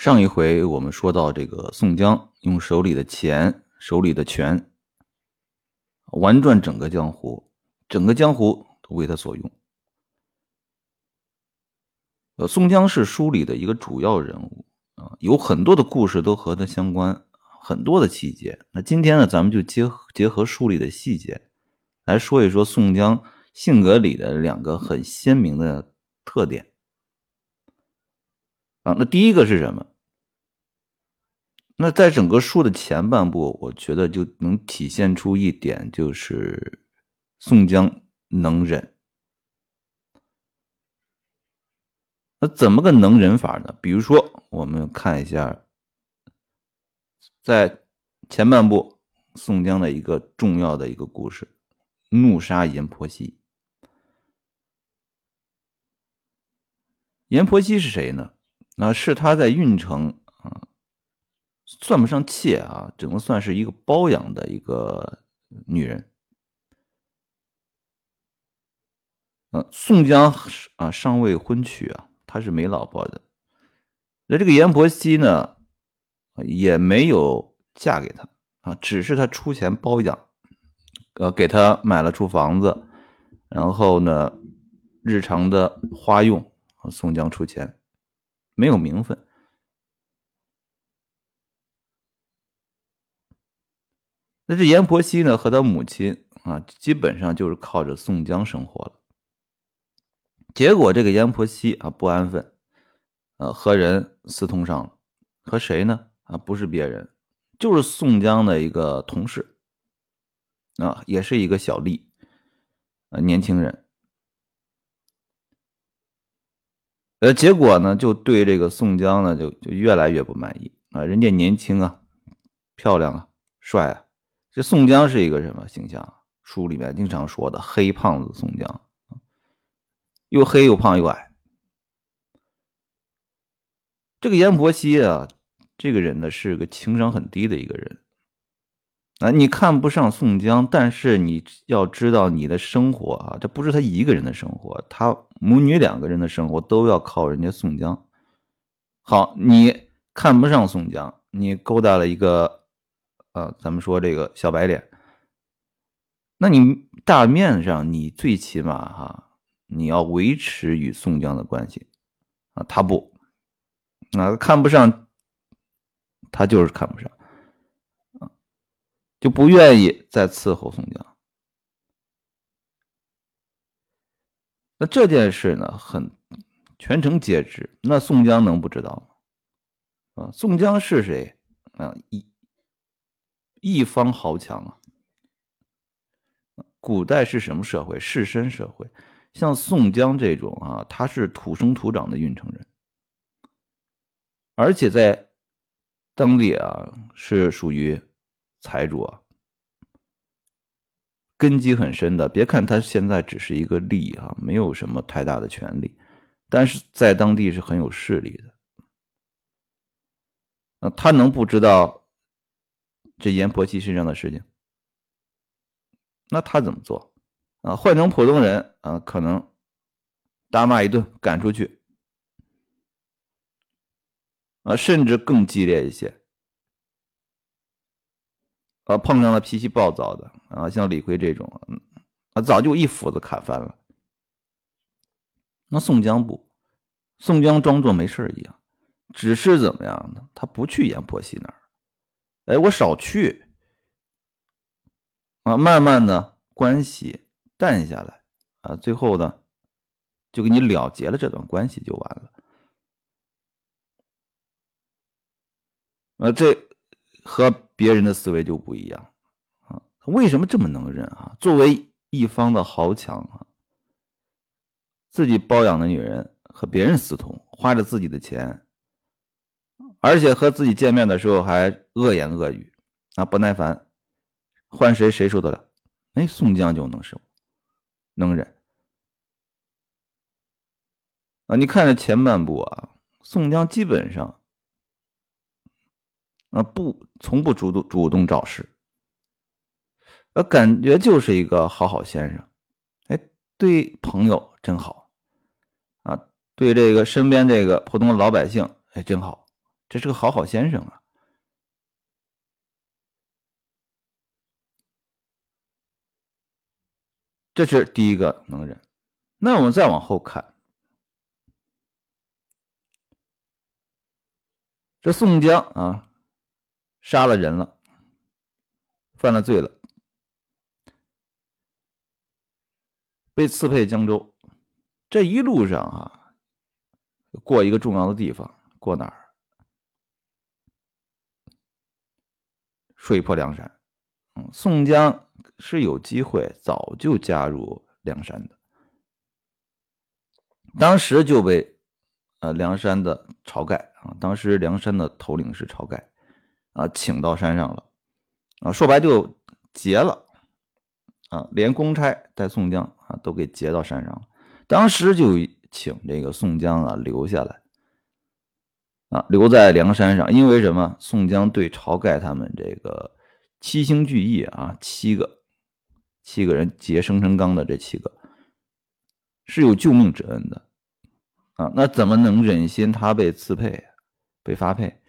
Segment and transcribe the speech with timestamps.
[0.00, 4.72] 上一回我们说到，这个宋江用手里的钱、手里的权，
[6.12, 7.52] 玩转整个江湖，
[7.86, 9.52] 整个江湖都为他所用。
[12.36, 17.22] 呃，宋江是书里的一个主要人物啊，有很多的故事都和他相关，
[17.60, 18.58] 很多的细节。
[18.70, 19.82] 那今天呢，咱们就结
[20.14, 21.42] 结合书里的细节，
[22.06, 23.22] 来说一说宋江
[23.52, 25.92] 性格里的两个很鲜明的
[26.24, 26.72] 特点。
[28.82, 29.88] 啊，那第一个是什么？
[31.82, 36.78] 那在整个书的前半部，我觉得就能体现出一点，就是
[37.38, 38.94] 宋江能忍。
[42.38, 43.74] 那怎么个能忍法呢？
[43.80, 45.64] 比如说，我们看一下，
[47.42, 47.80] 在
[48.28, 48.98] 前半部
[49.34, 51.48] 宋江的一个重要的一个故事——
[52.12, 53.38] 怒杀阎婆惜。
[57.28, 58.34] 阎婆惜是谁呢？
[58.76, 60.19] 那是他在运城，
[61.78, 65.20] 算不上妾啊，只能算是一个包养的一个
[65.66, 66.10] 女人。
[69.52, 70.34] 嗯，宋江
[70.76, 73.20] 啊尚未婚娶啊，他是没老婆的。
[74.26, 75.56] 那这个阎婆惜呢，
[76.44, 78.28] 也没有嫁给他
[78.62, 80.26] 啊，只是他出钱包养，
[81.14, 82.82] 呃，给他买了处房子，
[83.48, 84.32] 然后呢，
[85.02, 86.52] 日常的花用，
[86.90, 87.76] 宋江出钱。
[88.54, 89.16] 没有名分，
[94.50, 95.38] 那这阎婆惜呢？
[95.38, 99.00] 和他母亲啊，基本上就是靠着宋江生活了。
[100.52, 102.52] 结果这个阎婆惜啊不安分，
[103.36, 104.98] 呃，和人私通上了，
[105.44, 106.08] 和谁呢？
[106.24, 107.10] 啊，不是别人，
[107.60, 109.56] 就是宋江的一个同事，
[110.78, 112.02] 啊，也是一个小吏，
[113.10, 113.84] 啊，年轻人。
[117.20, 121.04] 呃，结果呢，就对这个宋江呢，就就越来越不满意啊！
[121.04, 122.02] 人家年轻啊，
[122.74, 123.28] 漂亮啊，
[123.60, 124.06] 帅啊，
[124.52, 126.14] 这宋江是一个什么形象？
[126.42, 128.80] 书里面经常说的黑胖子宋江，
[130.30, 131.30] 又黑又胖又矮。
[134.20, 135.28] 这个阎婆惜啊，
[135.78, 137.98] 这个人呢是个情商很低的一个人。
[139.20, 148.06] 啊，你看不上宋江，但是你要知道，你的生活啊，这不是他一个人的生活，他母女两个人的生活都要靠人家宋江。
[149.02, 152.59] 好，你看不上宋江，你勾搭了一个，
[153.32, 154.90] 呃，咱们说这个小白脸，
[156.38, 161.86] 那你大面上你最起码哈，你要维持与宋江的关系
[162.54, 163.12] 啊，他不，
[164.18, 165.08] 啊，看不上，
[166.32, 167.10] 他就是看不上。
[168.20, 168.30] 啊
[169.20, 171.16] 就不愿意再伺候宋江。
[174.78, 176.10] 那这件事呢，很
[176.78, 177.78] 全城皆知。
[177.82, 179.06] 那宋江能不知道
[180.16, 180.24] 吗？
[180.24, 181.38] 啊，宋江是谁？
[181.72, 182.26] 啊，一
[183.60, 184.76] 一方豪强啊。
[186.80, 187.98] 古代是什么社会？
[188.00, 188.86] 士绅社会。
[189.32, 192.66] 像宋江这种啊，他是土生土长的运城人，
[194.54, 195.28] 而且在
[196.14, 198.00] 当地啊是属于。
[198.62, 199.18] 财主啊，
[201.38, 202.28] 根基很深的。
[202.28, 205.96] 别看他现在只是一个吏啊，没有什么太大的权利，
[206.50, 208.54] 但是在当地是很有势力的。
[210.80, 211.99] 那他能不知道
[213.20, 214.42] 这阎婆惜身上的事情？
[216.30, 217.12] 那他怎么做
[217.62, 217.76] 啊？
[217.76, 219.52] 换成普通人啊，可能
[220.50, 221.82] 大骂一顿，赶出去
[224.62, 226.20] 啊，甚至更激烈一些。
[228.84, 231.46] 啊，碰上了脾气暴躁的啊，像李逵这种，
[232.32, 233.78] 啊，早就一斧子砍翻了。
[235.68, 236.48] 那宋江不，
[237.18, 238.60] 宋江装作没事一样，
[239.14, 240.28] 只是怎么样呢？
[240.34, 241.59] 他不去阎婆惜那儿，
[242.50, 243.44] 哎，我少去
[245.44, 248.22] 啊，慢慢的关系淡下来
[248.62, 249.40] 啊，最后呢，
[250.32, 252.32] 就给你了结了这段关系就完了。
[256.18, 256.68] 啊，这。
[257.22, 259.12] 和别人的思维就不一样
[259.66, 259.80] 啊！
[260.06, 261.36] 为什么这么能忍啊？
[261.38, 263.46] 作为一方的豪强啊，
[265.10, 268.66] 自己包养的女人和别人私通，花着自己的钱，
[270.00, 272.72] 而且和自己见面的时候还恶言恶语
[273.14, 273.86] 啊，不耐烦，
[274.68, 275.68] 换谁谁受得了？
[276.14, 277.20] 哎，宋江就能受，
[278.14, 278.56] 能忍
[281.46, 281.56] 啊！
[281.56, 282.90] 你看这前半部啊，
[283.22, 284.36] 宋江基本上。
[286.50, 288.68] 啊，不，从不主动主动找事，
[290.32, 292.44] 呃，感觉就是一个好好先生，
[293.06, 293.16] 哎，
[293.56, 295.08] 对朋友真好，
[296.02, 296.20] 啊，
[296.56, 299.46] 对这个身边这个普通的老百姓，哎，真好，
[299.90, 301.02] 这是个好好先生啊。
[307.52, 308.80] 这是第一个能忍。
[309.36, 310.54] 那我们再往后看，
[315.02, 316.08] 这宋江啊，
[317.00, 317.76] 杀了人了，
[319.14, 319.70] 犯了罪了，
[323.34, 324.32] 被赐配江州。
[325.10, 326.34] 这一路上啊，
[327.42, 329.19] 过一个重要的地方，过哪儿？
[333.00, 333.68] 水泊梁山。
[334.36, 335.26] 嗯，宋江。
[335.62, 338.58] 是有机会早就加入梁山的，
[340.78, 341.76] 当时就被
[342.38, 346.02] 呃梁山的晁盖啊，当时梁山的头领是晁盖
[346.72, 347.84] 啊，请到山上了
[348.60, 349.38] 啊，说白就
[349.74, 350.26] 劫了
[351.28, 354.22] 啊，连公差带宋江啊都给劫到山上了。
[354.66, 355.34] 当时就
[355.70, 357.62] 请这个宋江啊留下来
[359.10, 360.96] 啊，留在梁山上，因为什么？
[360.98, 363.16] 宋江对晁盖他们这个
[363.60, 365.38] 七星聚义啊，七个。
[366.22, 368.12] 七个人劫生辰纲的这七个
[369.46, 370.62] 是有救命之恩的
[371.54, 373.82] 啊，那怎么能忍心他被刺配、
[374.44, 375.00] 被发配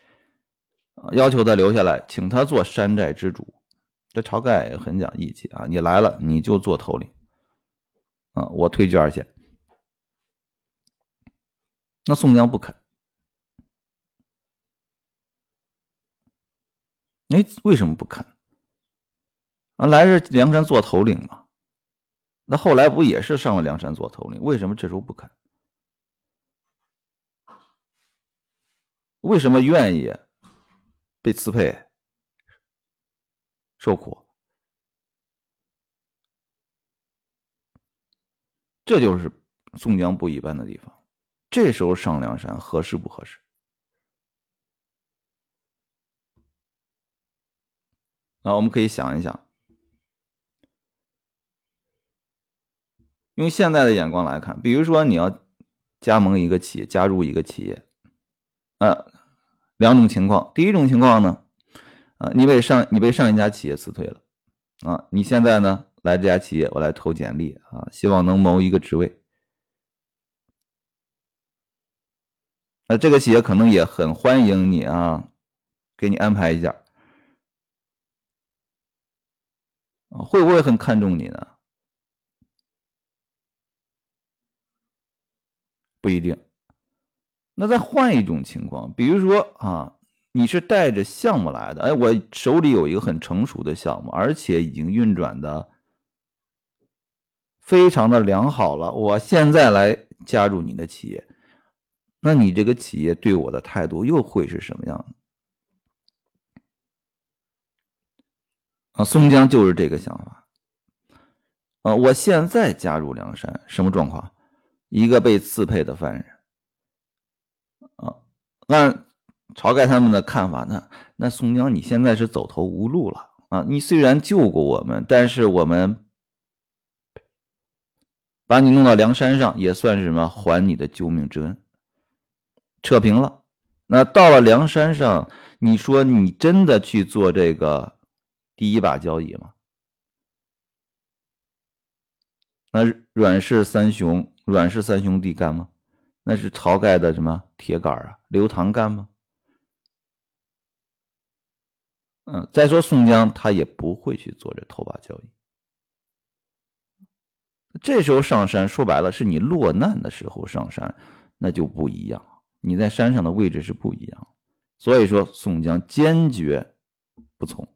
[0.95, 1.09] 啊？
[1.11, 3.53] 要求他留下来，请他做山寨之主。
[4.09, 7.07] 这晁盖很讲义气啊，你来了你就做头领
[8.33, 9.27] 啊，我退居二线。
[12.05, 12.73] 那宋江不肯，
[17.33, 18.25] 哎，为什么不肯？
[19.77, 21.47] 啊，来是梁山做头领嘛？
[22.45, 24.41] 那后来不也是上了梁山做头领？
[24.41, 25.29] 为什么这时候不肯？
[29.21, 30.11] 为什么愿意
[31.21, 31.73] 被辞配
[33.77, 34.25] 受苦？
[38.83, 39.31] 这就是
[39.77, 40.91] 宋江不一般的地方。
[41.49, 43.39] 这时候上梁山合适不合适？
[48.41, 49.47] 啊，我们可以想一想。
[53.35, 55.39] 用现在的眼光来看，比如说你要
[55.99, 57.85] 加盟一个企业，加入一个企业，
[58.79, 59.11] 呃，
[59.77, 60.51] 两种情况。
[60.53, 61.43] 第一种情况呢，
[62.17, 64.21] 啊，你被上你被上一家企业辞退了，
[64.81, 69.21] 啊，你现在呢来这家企业，我来投简历啊，希望能谋一个职位。
[72.87, 75.29] 那这个企业可能也很欢迎你啊，
[75.95, 76.83] 给你安排一下，啊，
[80.11, 81.47] 啊会不会很看重你呢？
[85.99, 86.37] 不一定。
[87.55, 89.97] 那再换一种情况，比如说啊，
[90.31, 95.69] 你是带着项目来的，哎，我手里有一个很成熟的项目，而且已经运转的
[97.59, 101.27] 非常的良好了，我现在来加入你的企业，
[102.19, 105.20] 那你这个企业对我的态度又会是什么样的？
[109.03, 110.47] 宋江就是这个想法。
[111.83, 114.31] 啊，我现在加入梁山，什么状况？
[114.89, 116.25] 一个被刺配的犯人，
[117.95, 118.13] 啊，
[118.67, 119.05] 按
[119.55, 123.65] 晁盖他们的看法呢，那宋江你现在是走投无路了啊！
[123.67, 126.05] 你虽然救过我们，但是我们
[128.45, 131.57] 把你弄到梁山上，也算是什么还你的救命之恩，
[132.83, 133.41] 扯平了。
[133.87, 137.97] 那到了梁山上，你说你真的去做这个
[138.61, 139.55] 第一把交椅吗？
[142.71, 144.31] 那阮氏三雄。
[144.45, 145.67] 阮氏三兄弟干吗？
[146.21, 148.19] 那是晁盖的什么铁杆啊？
[148.27, 149.09] 刘唐干吗？
[152.25, 155.29] 嗯，再说宋江，他也不会去做这头把交椅。
[157.81, 160.95] 这时候上山，说白了，是你落难的时候上山，
[161.39, 162.23] 那就不一样。
[162.59, 164.27] 你在山上的位置是不一样，
[164.77, 166.75] 所以说宋江坚决
[167.39, 167.67] 不从。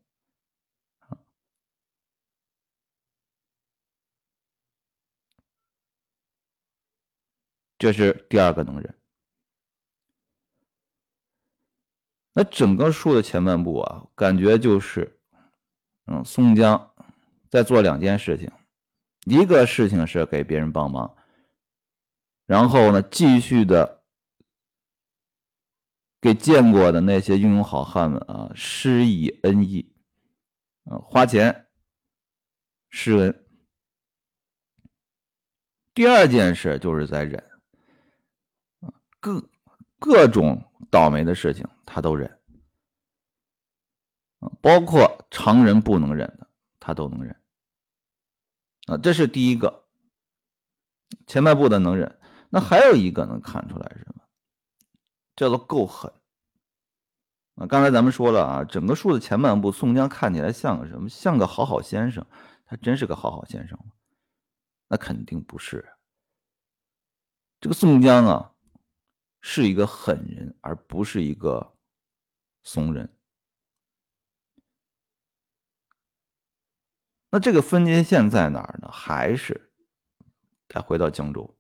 [7.86, 8.96] 这是第二个能人。
[12.34, 15.20] 那整个书的前半部啊，感觉就是，
[16.08, 16.96] 嗯，宋江
[17.48, 18.52] 在做两件事情，
[19.26, 21.16] 一个事情是给别人帮忙，
[22.48, 24.04] 然后呢，继续的
[26.20, 29.96] 给见过的那些英勇好汉们啊施以恩义，
[30.86, 31.68] 啊，花钱
[32.90, 33.46] 施恩。
[35.94, 37.52] 第二件事就是在忍。
[39.26, 39.50] 各
[39.98, 42.40] 各种倒霉的事情，他都忍
[44.62, 46.48] 包括常人不能忍的，
[46.80, 47.36] 他都能忍
[48.86, 48.96] 啊。
[48.98, 49.88] 这是第一个
[51.26, 52.20] 前半部的能忍。
[52.50, 54.22] 那还有一个能看出来什么？
[55.36, 56.14] 叫做够狠
[57.56, 61.10] 啊，刚才咱们说了啊，整个书的前半部，宋江看起来像个什么？
[61.10, 62.24] 像个好好先生。
[62.68, 63.92] 他真是个好好先生吗？
[64.88, 65.84] 那肯定不是。
[67.60, 68.54] 这个宋江啊，
[69.48, 71.76] 是一个狠人，而不是一个
[72.64, 73.08] 怂人。
[77.30, 78.90] 那这个分界线在哪儿呢？
[78.92, 79.72] 还是
[80.68, 81.56] 再回到江州？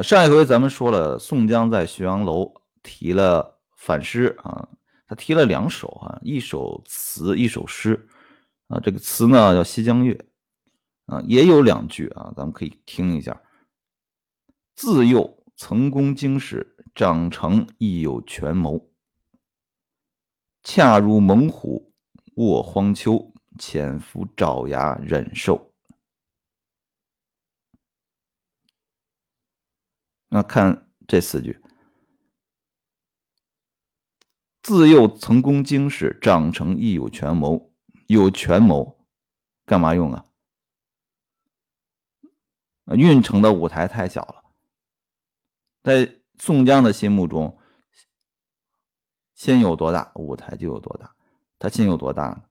[0.00, 4.68] 上一回咱们说了，宋江在浔阳楼提了反诗啊，
[5.08, 8.08] 他提了两首啊，一首词，一首诗
[8.68, 8.78] 啊。
[8.78, 10.14] 这个词呢叫《西江月》
[11.12, 13.42] 啊，也有两句啊，咱们可以听一下。
[14.76, 18.90] 自幼曾攻经史，长成亦有权谋。
[20.64, 21.94] 恰如猛虎
[22.34, 23.32] 卧荒丘。
[23.56, 25.72] 潜伏爪牙忍受。
[30.30, 31.62] 那看这四句：
[34.62, 37.72] 自幼曾攻经史，长成亦有权谋。
[38.08, 39.06] 有权谋，
[39.64, 40.26] 干嘛用啊？
[42.96, 44.41] 运城的舞台太小了，
[45.82, 47.58] 在宋江的心目中，
[49.34, 51.14] 心有多大，舞台就有多大。
[51.58, 52.44] 他心有多大呢？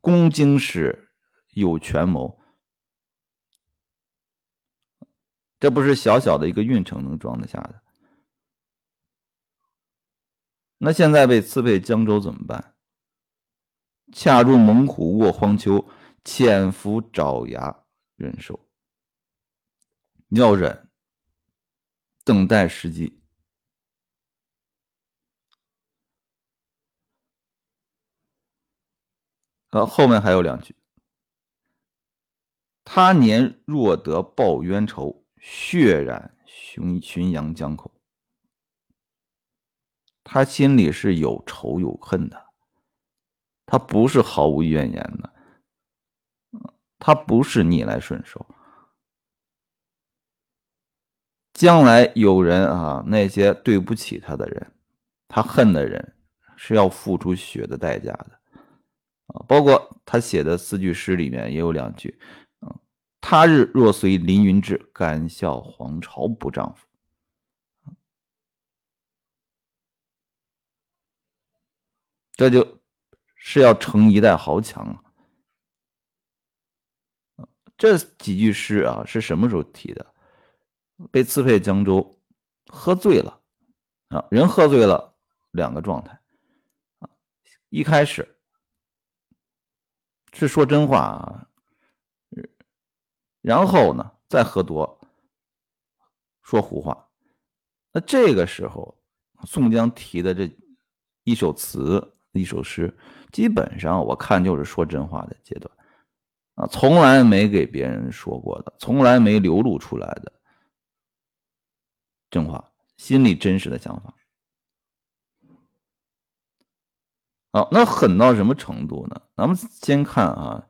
[0.00, 1.10] 攻京师
[1.50, 2.40] 有权谋，
[5.60, 7.82] 这不是小小的一个运城能装得下的。
[10.78, 12.74] 那现在被刺配江州怎么办？
[14.12, 15.88] 恰如猛虎卧荒丘，
[16.24, 17.84] 潜伏爪牙
[18.16, 18.68] 忍受。
[20.30, 20.90] 要忍，
[22.24, 23.20] 等待时机。
[29.70, 30.76] 呃，后面还有两句
[32.84, 37.90] ：“他年若得报冤仇，血染浔浔阳江口。”
[40.22, 42.52] 他心里是有仇有恨的，
[43.66, 45.32] 他不是毫无怨言的，
[46.98, 48.46] 他不是逆来顺受。
[51.62, 54.72] 将来有人啊，那些对不起他的人，
[55.28, 56.16] 他恨的人，
[56.56, 58.32] 是要付出血的代价的。
[59.28, 62.18] 啊，包括他写的四句诗里面也有两句，
[62.62, 62.80] 嗯，
[63.20, 66.84] 他日若随凌云志，敢笑黄巢不丈夫。
[72.32, 72.80] 这就
[73.36, 74.98] 是要成一代豪强啊！
[77.78, 80.11] 这几句诗啊，是什么时候提的？
[81.10, 82.20] 被赐配江州，
[82.68, 83.40] 喝醉了
[84.08, 84.24] 啊！
[84.30, 85.14] 人喝醉了，
[85.50, 86.20] 两个状态
[86.98, 87.08] 啊，
[87.70, 88.28] 一开始。
[90.34, 91.46] 是说真话啊，
[93.42, 94.98] 然后呢，再喝多，
[96.42, 97.06] 说胡话。
[97.92, 98.98] 那这个时候，
[99.44, 100.50] 宋江提的这
[101.24, 102.96] 一首词、一首诗，
[103.30, 105.70] 基本上我看就是说真话的阶段
[106.54, 110.32] 啊，从来没给别人说过的，从来没流露出来的
[112.32, 114.14] 真话，心里真实的想法。
[117.52, 119.20] 好，那狠到什么程度呢？
[119.36, 120.66] 咱们先看啊，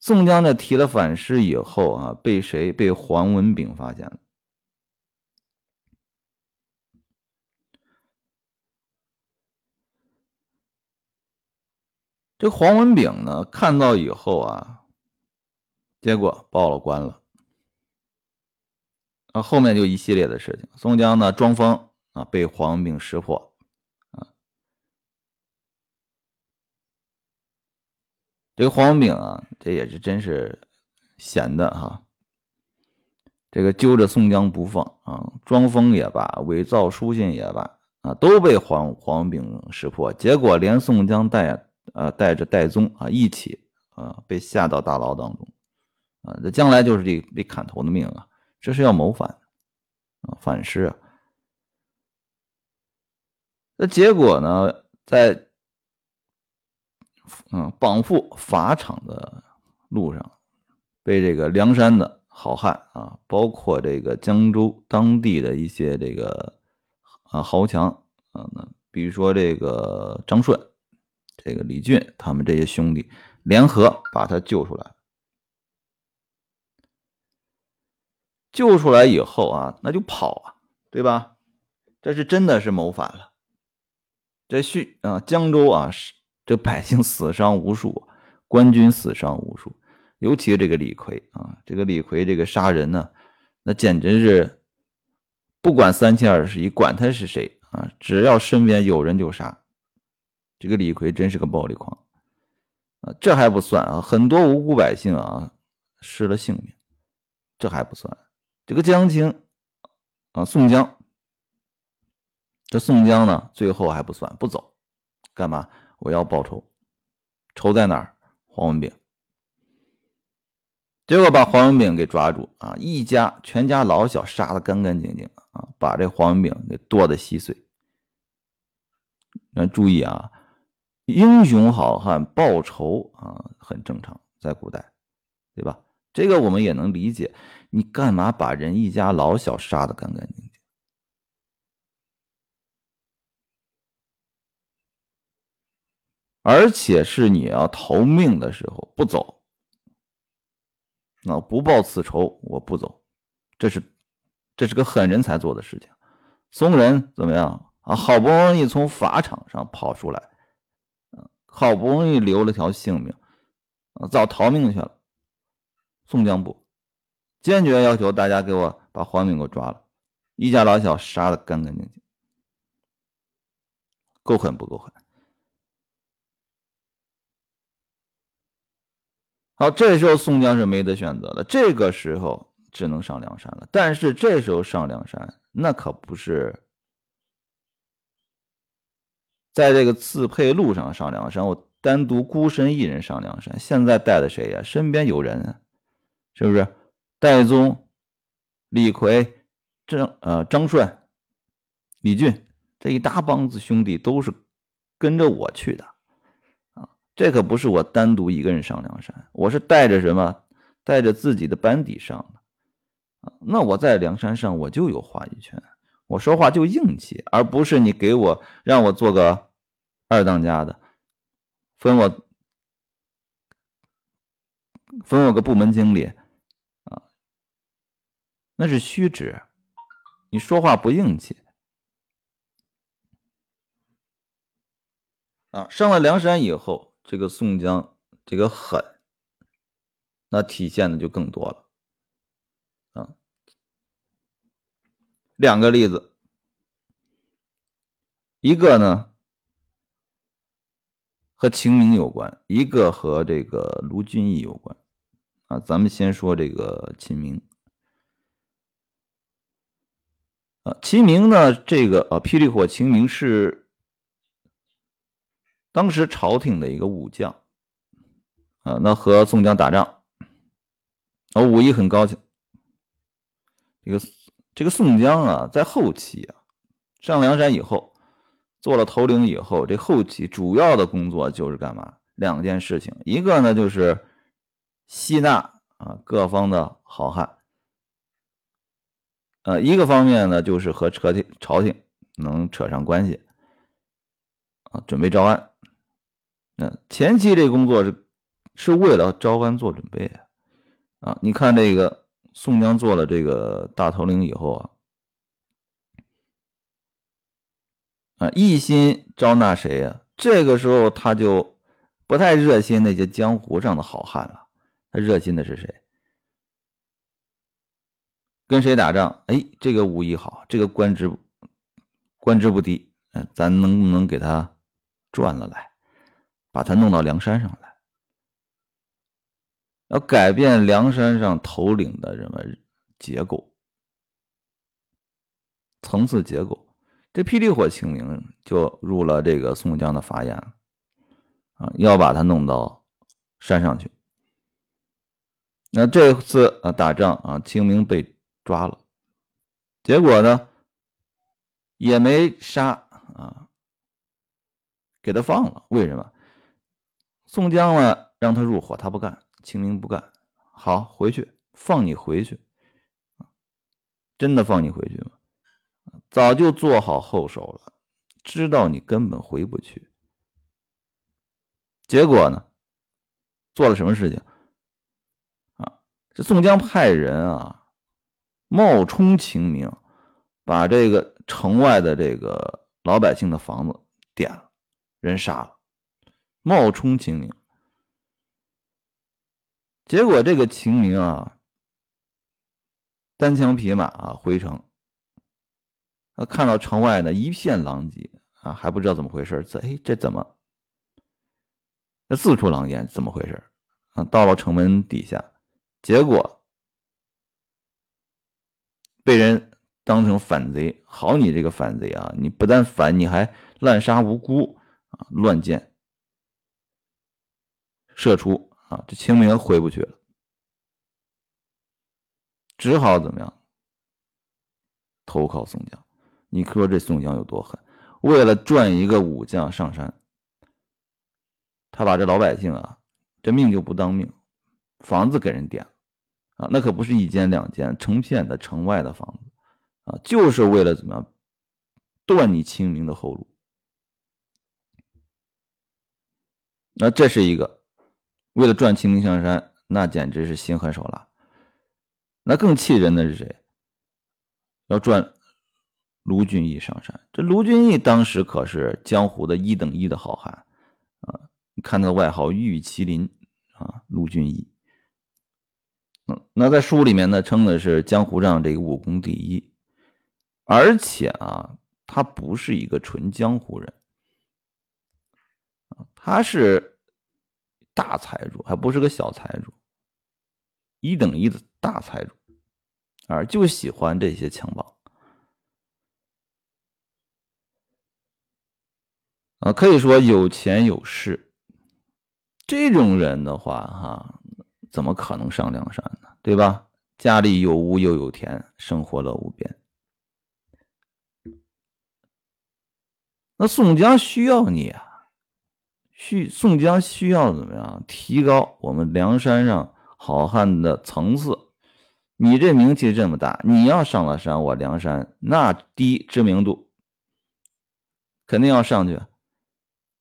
[0.00, 2.72] 宋江在提了反诗以后啊，被谁？
[2.72, 4.18] 被黄文炳发现了。
[12.36, 14.82] 这黄文炳呢，看到以后啊，
[16.00, 17.21] 结果报了官了。
[19.32, 20.68] 啊，后面就一系列的事情。
[20.76, 23.52] 宋江呢，装疯啊，被黄文炳识破。
[28.54, 30.60] 这个黄文炳啊，这也是真是
[31.16, 32.02] 闲的哈。
[33.50, 40.12] 这个揪着宋江不放啊，装疯也罢，伪造书信也罢啊，都被黄黄文炳识破。
[40.12, 43.58] 结果连宋江带呃带着戴宗啊一起
[43.90, 45.48] 啊被下到大牢当中
[46.22, 48.26] 啊，这将来就是这被砍头的命啊，
[48.62, 49.28] 这是要谋反
[50.22, 50.96] 啊，反诗啊。
[53.76, 55.48] 那结果呢，在。
[57.52, 59.42] 嗯，绑赴法场的
[59.88, 60.32] 路上，
[61.02, 66.58] 被这个梁山的好汉啊，包括这个江州当地的一些这个
[67.22, 67.88] 啊豪强
[68.32, 70.60] 啊，那比如说这个张顺、
[71.36, 73.08] 这个李俊，他们这些兄弟
[73.44, 74.94] 联合把他救出来。
[78.52, 80.54] 救出来以后啊，那就跑啊，
[80.90, 81.36] 对吧？
[82.00, 83.32] 这是真的是谋反了。
[84.48, 85.90] 这叙啊，江州啊。
[86.44, 88.08] 这百姓死伤无数，
[88.48, 89.76] 官军死伤无数，
[90.18, 93.08] 尤其这个李逵啊，这个李逵这个杀人呢，
[93.62, 94.60] 那简直是
[95.60, 99.56] 不管三七二十一，管他是谁啊，只要身边有人就杀。
[100.58, 101.96] 这个李逵真是个暴力狂
[103.02, 103.14] 啊！
[103.20, 105.52] 这还不算啊，很多无辜百姓啊
[106.00, 106.72] 失了性命，
[107.56, 108.18] 这还不算。
[108.72, 109.42] 这个江青
[110.32, 110.96] 啊，宋江，
[112.64, 114.72] 这宋江呢，最后还不算不走，
[115.34, 115.68] 干嘛？
[115.98, 116.66] 我要报仇，
[117.54, 118.16] 仇在哪儿？
[118.46, 118.90] 黄文炳。
[121.06, 122.74] 结果把黄文炳给抓住啊！
[122.78, 125.68] 一家全家老小杀的干干净净啊！
[125.78, 127.66] 把这黄文炳给剁得稀碎。
[129.50, 130.30] 那注意啊，
[131.04, 134.94] 英雄好汉报仇啊，很正常，在古代，
[135.54, 135.78] 对吧？
[136.12, 137.34] 这个我们也能理解。
[137.70, 140.50] 你干嘛把人一家老小杀的干干净净？
[146.42, 149.42] 而且是你要逃命的时候不走。
[151.22, 153.02] 那不报此仇，我不走。
[153.58, 153.80] 这是，
[154.56, 155.88] 这是个狠人才做的事情。
[156.50, 157.94] 松人怎么样啊？
[157.94, 160.30] 好不容易从法场上跑出来，
[161.46, 163.14] 好不容易留了条性命，
[163.94, 165.00] 啊，早逃命去了。
[166.12, 166.62] 宋江不，
[167.40, 169.82] 坚决要求大家给我把黄敏给我抓了，
[170.36, 172.02] 一家老小杀的干干净净，
[174.22, 174.92] 够狠不够狠？
[179.54, 183.66] 好，这时候宋江是没得选择了，这个时候只能上梁山了。
[183.72, 186.62] 但是这时候上梁山，那可不是
[189.54, 193.58] 在这个刺配路上上梁山，我单独孤身一人上梁山。
[193.58, 194.62] 现在带的谁呀？
[194.62, 195.58] 身边有人，
[196.34, 196.66] 是不是？
[197.18, 197.88] 戴宗、
[198.68, 199.44] 李逵、
[199.86, 200.98] 张呃张顺、
[202.00, 202.46] 李俊
[202.80, 204.32] 这一大帮子兄弟都是
[204.98, 205.84] 跟着我去的
[206.74, 206.88] 啊。
[207.14, 210.42] 这可不是我单独一个人上梁山，我是带着什么？
[210.84, 212.40] 带着自己的班底上的
[213.20, 213.32] 啊。
[213.38, 215.62] 那我在梁山上，我就有话语权，
[216.08, 219.50] 我说话就硬气，而不是你给我让我做个
[220.08, 220.80] 二当家的，
[221.78, 222.26] 分我
[225.04, 226.10] 分我个部门经理，
[228.62, 229.42] 那是虚职，
[230.30, 231.36] 你说话不硬气
[235.50, 235.68] 啊。
[235.68, 236.90] 上了梁山以后。
[237.02, 238.80] 这个宋江这个狠，
[240.28, 241.68] 那体现的就更多了
[242.92, 243.16] 啊。
[245.34, 246.14] 两个例子，
[248.38, 249.12] 一个呢
[251.34, 254.76] 和秦明有关，一个和这个卢俊义有关
[255.46, 255.58] 啊。
[255.58, 257.42] 咱们先说这个秦明
[260.64, 263.58] 啊，秦明呢，这个啊，霹雳火秦明是。
[265.74, 267.34] 当时朝廷的一个武将，
[268.62, 270.02] 啊，那和宋江打仗，
[271.32, 272.18] 啊，武艺很高强。
[273.82, 274.00] 这个
[274.54, 276.44] 这个宋江啊，在后期啊，
[277.00, 277.94] 上梁山以后，
[278.60, 281.94] 做了头领以后，这后期主要的工作就是干嘛？
[282.16, 284.04] 两件事情，一个呢就是
[284.86, 285.38] 吸纳
[285.78, 287.38] 啊各方的好汉，
[289.42, 291.82] 呃，一个方面呢就是和朝廷朝廷
[292.16, 293.20] 能扯上关系，
[294.64, 295.50] 啊，准备招安。
[296.58, 298.06] 嗯，前期这工作是
[298.54, 300.06] 是为了招安做准备
[301.00, 304.70] 啊，啊，你看这个宋江做了这个大头领以后啊，
[308.26, 310.02] 啊，一心招纳谁呀？
[310.16, 311.58] 这个时候他就
[312.06, 314.46] 不太热心那些江湖上的好汉了，
[314.92, 315.74] 他热心的是谁？
[318.46, 319.22] 跟谁打仗？
[319.26, 321.10] 哎，这个武艺好，这个官职
[322.18, 324.54] 官职不低，嗯，咱能不能给他
[325.10, 325.70] 赚了来？
[326.50, 327.74] 把他弄到梁山上来，
[329.88, 332.42] 要改变梁山上头领的什么
[332.98, 333.54] 结构、
[335.80, 336.68] 层次结构。
[337.14, 340.36] 这霹雳火秦明就入了这个宋江的法眼
[341.54, 342.84] 啊，要把他弄到
[343.40, 343.90] 山上去。
[345.70, 348.11] 那这次啊打仗啊，清明被
[348.44, 348.78] 抓了，
[349.82, 350.48] 结果呢
[351.76, 352.70] 也没杀
[353.14, 353.48] 啊，
[355.00, 355.64] 给他放了。
[355.68, 356.12] 为什么？
[357.26, 359.22] 宋江呢，让他入伙，他不干。
[359.42, 362.40] 清明不干，好，回去放你回去。
[364.16, 365.12] 真的放你回去吗？
[366.10, 367.72] 早就做好后手了，
[368.22, 369.90] 知道你根本回不去。
[371.88, 372.46] 结果呢，
[373.54, 374.22] 做了什么事情？
[375.56, 375.80] 啊，
[376.14, 377.61] 这宋江派人啊，
[378.54, 379.72] 冒充秦明，
[380.44, 383.80] 把这个城外的这个老百姓的房子
[384.14, 384.50] 点了，
[385.00, 385.56] 人杀了。
[386.42, 387.32] 冒充秦明，
[389.86, 391.38] 结果这个秦明啊，
[393.16, 394.62] 单枪匹马啊回城，
[396.16, 398.10] 啊，看到城外呢一片狼藉
[398.42, 400.36] 啊，还不知道怎么回事，这哎这怎么？
[402.06, 403.42] 这四处狼烟，怎么回事？
[403.94, 405.24] 啊，到了城门底下，
[405.80, 406.41] 结果
[409.02, 409.50] 被人
[409.84, 410.82] 当成反贼。
[410.86, 414.58] 好，你这个反贼啊，你不但反，你还滥杀无辜
[414.90, 415.72] 啊，乱箭
[417.94, 419.98] 射出啊，这清明回不去了，
[422.56, 423.32] 只好怎么样？
[425.04, 425.84] 投靠宋江。
[426.28, 427.58] 你说这宋江有多狠？
[428.02, 429.92] 为了赚一个武将上山，
[431.70, 432.78] 他把这老百姓啊，
[433.22, 434.10] 这命就不当命，
[434.80, 435.71] 房子给人点了
[436.50, 439.30] 那可不是一间两间，成片的城外的房子
[439.84, 441.12] 啊，就是为了怎么样
[442.06, 443.28] 断你清明的后路。
[446.74, 447.62] 那这是一个
[448.32, 451.08] 为了赚清明上山，那简直是心狠手辣。
[452.22, 453.44] 那更气人的是谁？
[454.68, 455.12] 要赚。
[456.04, 460.44] 卢俊义上山，这卢俊义当时可是江湖的一等一的好汉
[461.02, 461.30] 啊！
[461.54, 463.08] 你看他的外号“玉麒麟”
[463.54, 464.51] 啊，卢俊义。
[466.32, 469.52] 那在书里面呢，称的是江湖上这个武功第一，
[470.44, 473.72] 而且啊，他不是一个纯江湖人。
[475.94, 476.78] 他是
[477.74, 479.52] 大财主，还不是个小财主，
[480.80, 482.14] 一等一的大财主，
[483.06, 484.66] 啊就喜欢这些枪棒。
[489.38, 491.32] 啊，可以说有钱有势，
[492.46, 494.20] 这种人的话，哈，
[494.72, 496.08] 怎么可能上梁山呢？
[496.22, 496.66] 对吧？
[496.98, 499.56] 家里有屋又有田，生活乐无边。
[503.36, 505.08] 那宋江需要你啊，
[505.90, 511.36] 需宋江需要怎么样提高我们梁山上好汉的层次？
[512.16, 516.70] 你这名气这么大，你要上了山，我梁山那第一知名度
[518.28, 519.00] 肯定要上去。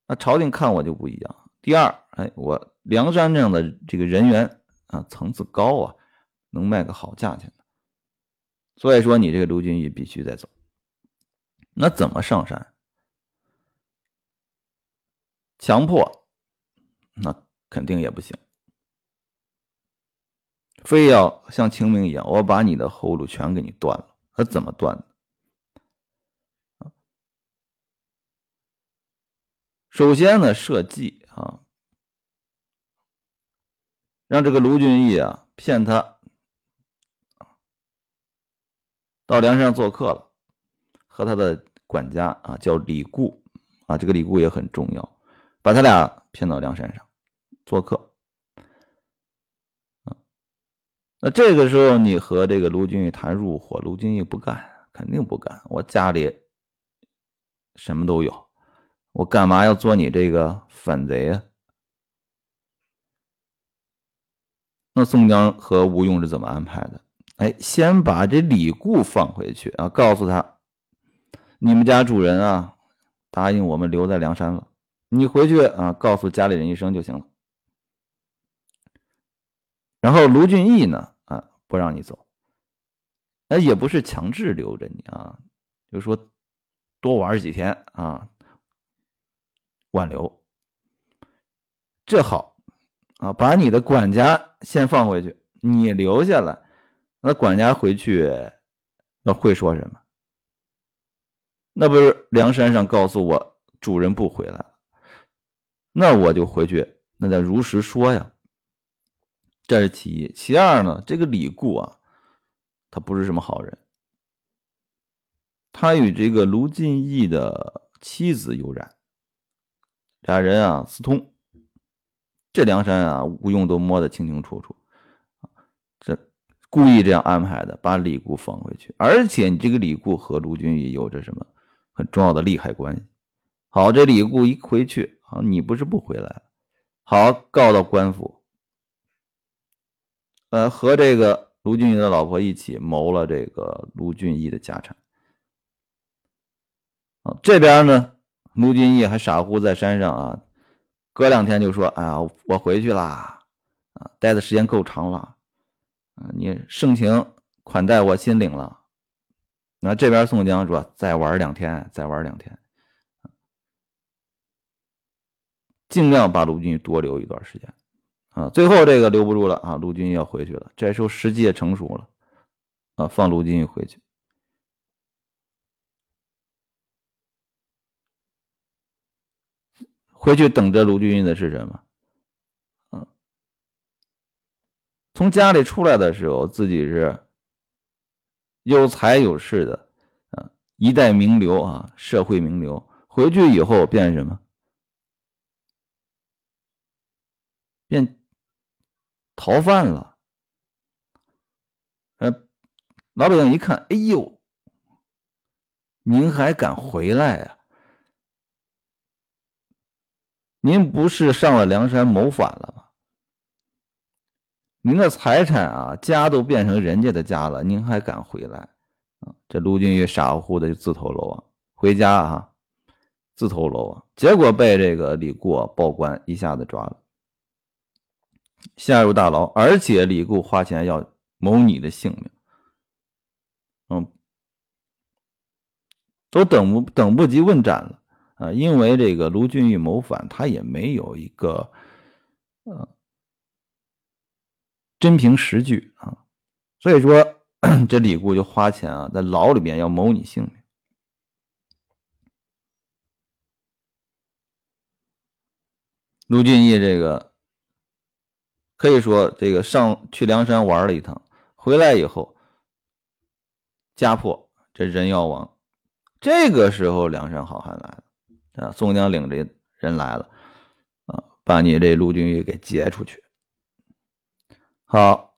[0.07, 1.35] 那朝廷看我就不一样。
[1.63, 4.60] 第二，哎，我梁山这样的这个人员
[4.91, 5.95] 啊，层次高啊，
[6.51, 7.51] 能卖个好价钱
[8.75, 10.49] 所以说，你这个卢俊义必须得走。
[11.73, 12.73] 那怎么上山？
[15.59, 16.27] 强迫？
[17.13, 18.37] 那肯定也不行。
[20.83, 24.15] 非要像清明一样，我把你的后路全给你断了。
[24.33, 25.03] 他怎么断？
[29.89, 31.59] 首先呢，设计啊，
[34.31, 36.15] 让这个卢俊义啊骗他
[39.25, 40.31] 到梁山上做客了，
[41.05, 43.43] 和他的管家啊叫李固
[43.87, 45.17] 啊，这个李固也很重要，
[45.61, 47.05] 把他俩骗到梁山上
[47.65, 48.13] 做客。
[51.19, 56.33] 那这个时候你和这个卢俊义谈入伙，卢俊义不干，肯定不干，我家里
[57.75, 58.47] 什么都有。
[59.11, 61.43] 我干嘛要做你这个反贼啊？
[64.93, 67.01] 那宋江和吴用是怎么安排的？
[67.37, 70.57] 哎，先把这李固放回去啊，告诉他，
[71.59, 72.75] 你们家主人啊，
[73.29, 74.67] 答应我们留在梁山了，
[75.09, 77.25] 你回去啊，告诉家里人一声就行了。
[79.99, 82.27] 然后卢俊义呢，啊，不让你走，
[83.47, 85.39] 那也不是强制留着你啊，
[85.91, 86.29] 就说
[86.99, 88.27] 多玩几天啊。
[89.93, 90.41] 挽留，
[92.05, 92.50] 这好
[93.21, 93.31] 啊！
[93.31, 96.59] 把你的管家先放回去，你留下来。
[97.21, 98.27] 那管家回去
[99.21, 100.01] 那会说什么？
[101.73, 104.73] 那不是梁山上告诉我主人不回来了，
[105.91, 108.31] 那我就回去，那得如实说呀。
[109.67, 111.03] 这是其一，其二呢？
[111.05, 111.99] 这个李固啊，
[112.89, 113.77] 他不是什么好人，
[115.71, 118.95] 他与这个卢俊义的妻子有染。
[120.21, 121.33] 俩人啊私通，
[122.53, 124.75] 这梁山啊吴用都摸得清清楚楚，
[125.99, 126.17] 这
[126.69, 128.93] 故意这样安排的，把李固放回去。
[128.97, 131.45] 而且你这个李固和卢俊义有着什么
[131.93, 133.03] 很重要的利害关系？
[133.69, 136.41] 好，这李固一回去，好，你不是不回来，
[137.03, 138.41] 好告到官府，
[140.49, 144.95] 呃，和这个卢俊义的老婆一起谋了这个卢俊义的家产。
[147.23, 148.11] 好，这边呢？
[148.53, 150.41] 卢俊义还傻乎在山上啊，
[151.13, 153.41] 隔两天就说：“哎呀，我回去啦，
[153.93, 155.35] 啊，待的时间够长了，
[156.15, 157.25] 啊，你盛情
[157.63, 158.79] 款待我心领了。”
[159.79, 162.57] 那这边宋江说：“再玩两天，再玩两天，
[165.89, 167.73] 尽量把卢俊义多留一段时间。”
[168.31, 170.71] 啊，最后这个留不住了啊，卢俊义要回去了。
[170.77, 172.07] 这时候时机也成熟了，
[172.95, 173.99] 啊，放卢俊义回去。
[180.21, 181.83] 回去等着卢俊义的是什么？
[182.91, 183.07] 嗯，
[185.15, 187.25] 从家里出来的时候，自己是
[188.61, 189.89] 有才有势的，
[190.29, 192.87] 啊，一代名流啊，社会名流。
[193.07, 194.39] 回去以后变什么？
[197.87, 198.21] 变
[199.35, 200.17] 逃犯了。
[202.17, 202.29] 呃，
[203.13, 204.39] 老百姓一看，哎呦，
[206.03, 207.57] 您还敢回来呀？
[210.61, 212.85] 您不是上了梁山谋反了吗？
[214.83, 218.59] 您的财产啊，家都变成人家的家了，您还敢回来？
[219.19, 221.43] 啊，这卢俊义傻乎乎的就自投罗网，
[221.73, 222.49] 回家啊，
[223.35, 226.97] 自投罗网，结果被这个李固报官，一下子抓了，
[228.77, 232.29] 下入大牢，而且李固花钱要谋你的性命，
[233.89, 234.11] 嗯，
[236.29, 238.00] 都等不等不及问斩了。
[238.41, 241.71] 啊，因为这个卢俊义谋反，他也没有一个
[242.63, 242.89] 呃
[244.99, 246.25] 真凭实据啊，
[246.79, 247.23] 所以说
[247.87, 250.53] 这李固就花钱啊，在牢里边要谋你性命。
[256.25, 257.33] 卢俊义这个
[258.75, 261.21] 可以说这个上去梁山玩了一趟，
[261.53, 262.35] 回来以后
[263.95, 265.55] 家破，这人要亡，
[266.19, 268.03] 这个时候梁山好汉来了。
[268.53, 269.35] 啊，宋江领着
[269.77, 270.29] 人来了，
[271.05, 273.23] 啊，把你这卢俊义给劫出去。
[274.83, 275.37] 好，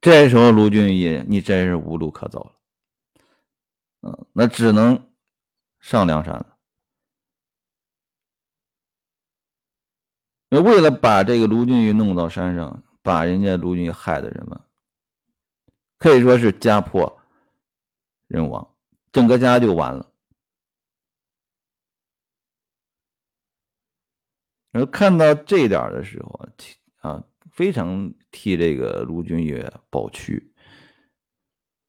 [0.00, 2.52] 这时候卢俊义你真是无路可走了，
[4.02, 5.10] 嗯，那只能
[5.80, 6.56] 上梁山了。
[10.50, 14.58] 为了把这个卢俊义弄到山上，把人家卢俊义害的人们，
[15.98, 17.20] 可以说是家破
[18.28, 18.76] 人亡，
[19.10, 20.07] 整个家就完了。
[24.70, 26.48] 然后看到这点的时候，
[26.96, 29.54] 啊，非常替这个卢俊义
[29.90, 30.52] 抱屈，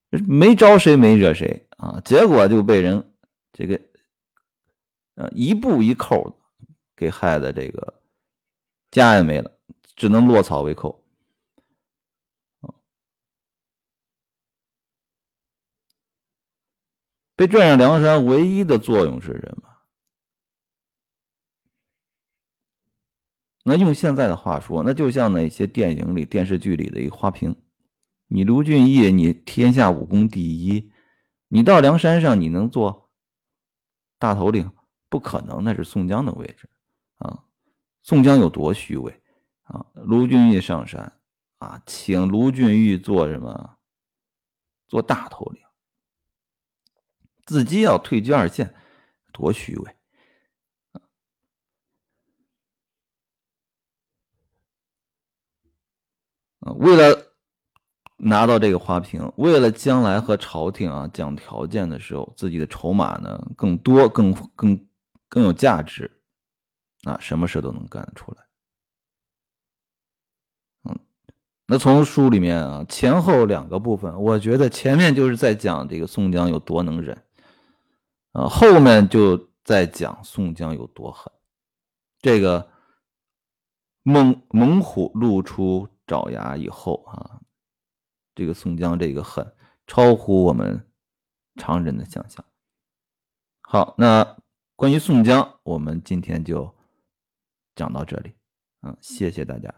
[0.09, 3.13] 没招谁没惹谁啊，结果就被人
[3.51, 3.79] 这个，
[5.15, 6.39] 呃，一步一扣
[6.95, 8.01] 给害的，这个
[8.91, 9.51] 家也没了，
[9.95, 11.03] 只能落草为寇。
[17.35, 19.68] 被拽上梁山，唯一的作用是什么？
[23.69, 27.55] 那用现在的话说，那就像那些电影里、电视剧里的一个花瓶。
[28.25, 30.91] 你卢俊义，你天下武功第一，
[31.49, 33.11] 你到梁山上，你能做
[34.17, 34.71] 大头领？
[35.07, 36.67] 不可能，那是宋江的位置
[37.19, 37.43] 啊！
[38.01, 39.21] 宋江有多虚伪
[39.65, 39.85] 啊？
[39.93, 41.13] 卢俊义上山
[41.59, 43.77] 啊，请卢俊义做什么？
[44.87, 45.61] 做大头领，
[47.45, 48.73] 自己要退居二线，
[49.31, 49.95] 多虚伪！
[56.79, 57.25] 为了
[58.15, 64.87] 拿到这个花瓶，为了将来和朝廷啊讲条件的时候，自己的筹码呢更多、更更
[65.27, 66.09] 更有价值，
[67.03, 68.37] 啊，什么事都能干得出来。
[70.85, 70.97] 嗯，
[71.65, 77.21] 那从书里面啊前后两个部分，我觉得前面就是在讲这个宋江有多能忍，
[78.31, 81.29] 啊，后面就在讲宋江有多狠。
[82.21, 82.69] 这个
[84.01, 85.89] 猛猛虎露出。
[86.09, 87.39] 爪牙以后啊，
[88.33, 90.91] 这个宋江这个狠，超乎我们
[91.57, 92.43] 常人的想象。
[93.61, 94.41] 好，那
[94.75, 96.73] 关于宋江，我们今天就
[97.75, 98.33] 讲到这里。
[98.81, 99.71] 嗯，谢谢大家。